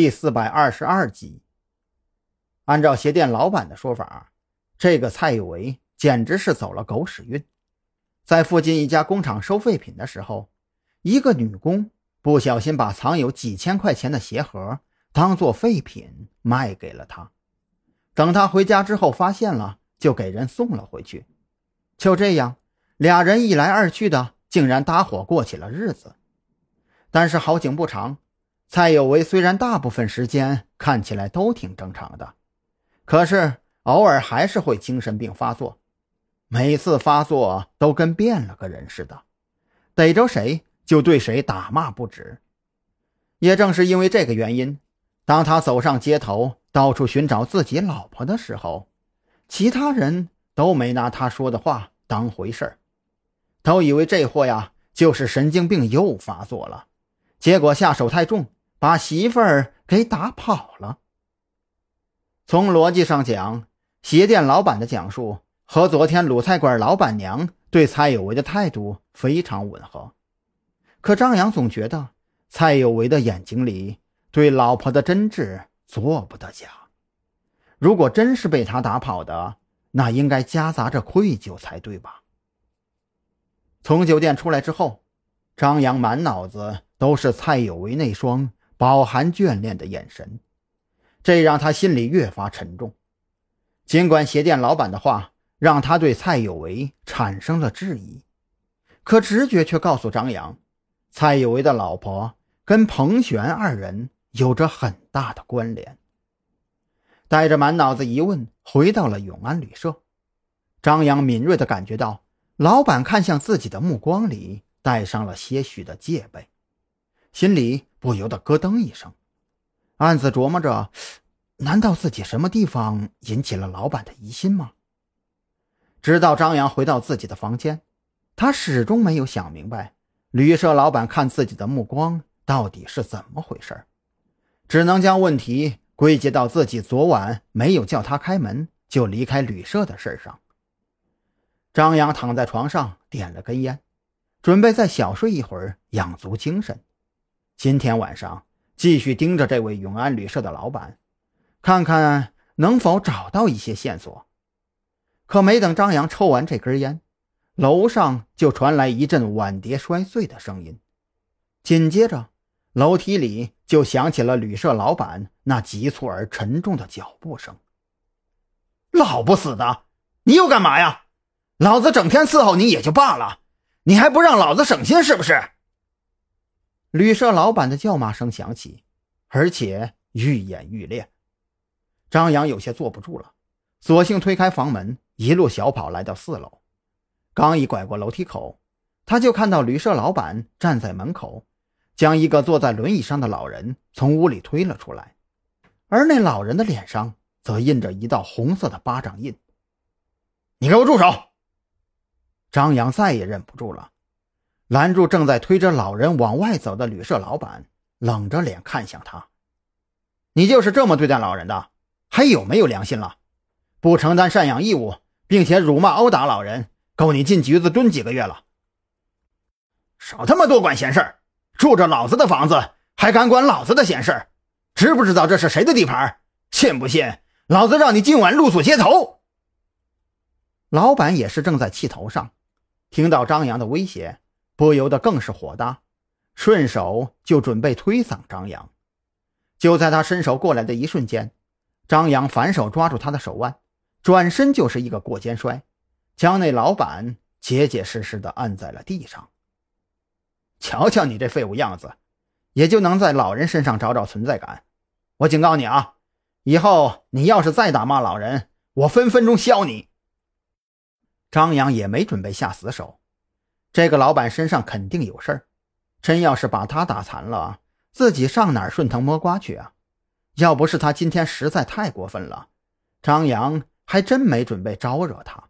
[0.00, 1.42] 第四百二十二集。
[2.64, 4.32] 按照鞋店老板的说法，
[4.78, 7.44] 这个蔡有为简直是走了狗屎运。
[8.24, 10.48] 在附近一家工厂收废品的时候，
[11.02, 11.90] 一个女工
[12.22, 14.80] 不小心把藏有几千块钱的鞋盒
[15.12, 17.32] 当做废品卖给了他。
[18.14, 21.26] 等他回家之后发现了，就给人送了回去。
[21.98, 22.56] 就这样，
[22.96, 26.14] 俩人一来二去的，竟然搭伙过起了日子。
[27.10, 28.16] 但是好景不长，
[28.70, 32.34] 蔡有为虽然大部分时间看起来都挺正常的，
[33.04, 35.80] 可是偶尔还是会精神病发作，
[36.46, 39.22] 每次发作都跟变了个人似的，
[39.96, 42.38] 逮着谁就对谁打骂不止。
[43.40, 44.78] 也正是因为这个原因，
[45.24, 48.86] 当他走上街头，到处寻找自己老婆的时候，
[49.48, 52.78] 其他人都没拿他说的话当回事儿，
[53.62, 56.86] 都以为这货呀就是神经病又发作了。
[57.40, 58.46] 结果下手太重，
[58.80, 60.98] 把媳妇儿给打跑了。
[62.46, 63.66] 从逻辑上讲，
[64.00, 70.14] 鞋店老板的讲述和昨天卤菜馆老板娘对蔡有为的态度非常吻合。
[71.02, 72.08] 可张扬总觉得
[72.48, 73.98] 蔡有为的眼睛里
[74.30, 76.68] 对老婆的真挚做不得假。
[77.78, 79.58] 如果真是被他打跑的，
[79.90, 82.22] 那应该夹杂着愧疚才对吧？
[83.82, 85.02] 从酒店出来之后，
[85.54, 86.80] 张扬满脑子。
[87.00, 88.50] 都是蔡有为那双
[88.80, 90.40] 饱含眷恋的眼神，
[91.22, 92.94] 这让他心里越发沉重。
[93.84, 98.22] 尽管鞋店老板的话让他对蔡有为产生了质疑，
[99.04, 100.56] 可直觉却告诉张扬，
[101.10, 105.98] 蔡有为的老婆跟彭璇二人有着很大的关联。
[107.28, 110.00] 带着满脑子疑问回到了永安旅社，
[110.80, 112.22] 张扬敏锐地感觉到
[112.56, 116.48] 老板看向自己的目光里带上了些许的戒备。
[117.32, 119.12] 心里不由得咯噔一声，
[119.98, 120.90] 暗自琢磨着：
[121.58, 124.72] 难道自己什么地方引起了老板的疑心吗？
[126.02, 127.82] 直到张扬回到自己的房间，
[128.34, 129.94] 他始终没有想明白
[130.30, 133.84] 旅社老板看自己的目光到底是怎么回事
[134.66, 140.40] 只能将问题归结到自己昨晚没有叫他开门就离开旅社的事上。
[141.72, 143.80] 张扬躺在床上，点了根烟，
[144.42, 146.82] 准备再小睡一会儿，养足精神。
[147.60, 150.96] 今天晚上继续盯着这位永安旅社的老板，
[151.60, 154.26] 看看能否找到一些线索。
[155.26, 157.02] 可没等张扬抽完这根烟，
[157.56, 160.80] 楼上就传来一阵碗碟摔碎的声音，
[161.62, 162.30] 紧接着
[162.72, 167.58] 楼梯里就响起了旅社老板那急促而沉重的脚步声。
[168.90, 169.82] 老不死的，
[170.22, 171.02] 你又干嘛呀？
[171.58, 173.40] 老子整天伺候你也就罢了，
[173.82, 175.50] 你还不让老子省心是不是？
[176.90, 178.82] 旅社老板的叫骂声响起，
[179.28, 181.08] 而且愈演愈烈。
[182.10, 183.32] 张扬有些坐不住了，
[183.80, 186.60] 索性推开房门，一路小跑来到四楼。
[187.32, 188.58] 刚一拐过楼梯口，
[189.06, 191.46] 他就看到旅社老板站在门口，
[191.94, 195.14] 将一个坐在轮椅上的老人从屋里推了出来，
[195.86, 199.38] 而那老人的脸上则印着一道红色的巴掌印。
[200.58, 201.30] 你给我住手！
[202.50, 203.92] 张扬再也忍不住了。
[204.70, 207.64] 拦住正在推着老人往外走的旅社老板，
[207.98, 209.26] 冷着脸看向他
[210.34, 211.70] ：“你就是这么对待老人的？
[212.08, 213.16] 还有没有良心了？
[213.80, 218.44] 不承担赡养义务，并且辱骂殴打老人，够你进局子蹲几个月了！
[219.98, 221.16] 少他妈多管闲事！
[221.54, 224.28] 住着老子的房子，还敢管老子的闲事？
[224.76, 226.20] 知不知道这是谁的地盘？
[226.52, 227.12] 信不信
[227.48, 229.18] 老子让你今晚露宿街头？”
[230.70, 232.30] 老板也是正在气头上，
[232.88, 234.20] 听到张扬的威胁。
[234.60, 235.80] 不由得更是火大，
[236.34, 238.70] 顺手就准备推搡张扬。
[239.56, 241.32] 就在他伸手过来的一瞬间，
[241.88, 243.58] 张扬反手抓住他的手腕，
[244.02, 245.62] 转身就是一个过肩摔，
[246.14, 249.30] 将那老板结结实实的按在了地上。
[250.58, 251.94] 瞧瞧你这废物样子，
[252.52, 254.64] 也就能在老人身上找找存在感。
[255.16, 255.94] 我警告你啊，
[256.42, 259.88] 以后你要是再打骂老人，我分分钟削你。
[261.30, 262.99] 张扬也没准备下死手。
[263.72, 265.46] 这个老板身上肯定有事儿，
[266.02, 267.60] 真要是把他打残了，
[267.92, 269.72] 自己上哪儿顺藤摸瓜去啊？
[270.36, 272.48] 要不是他今天实在太过分了，
[273.02, 275.49] 张扬还真没准备招惹他。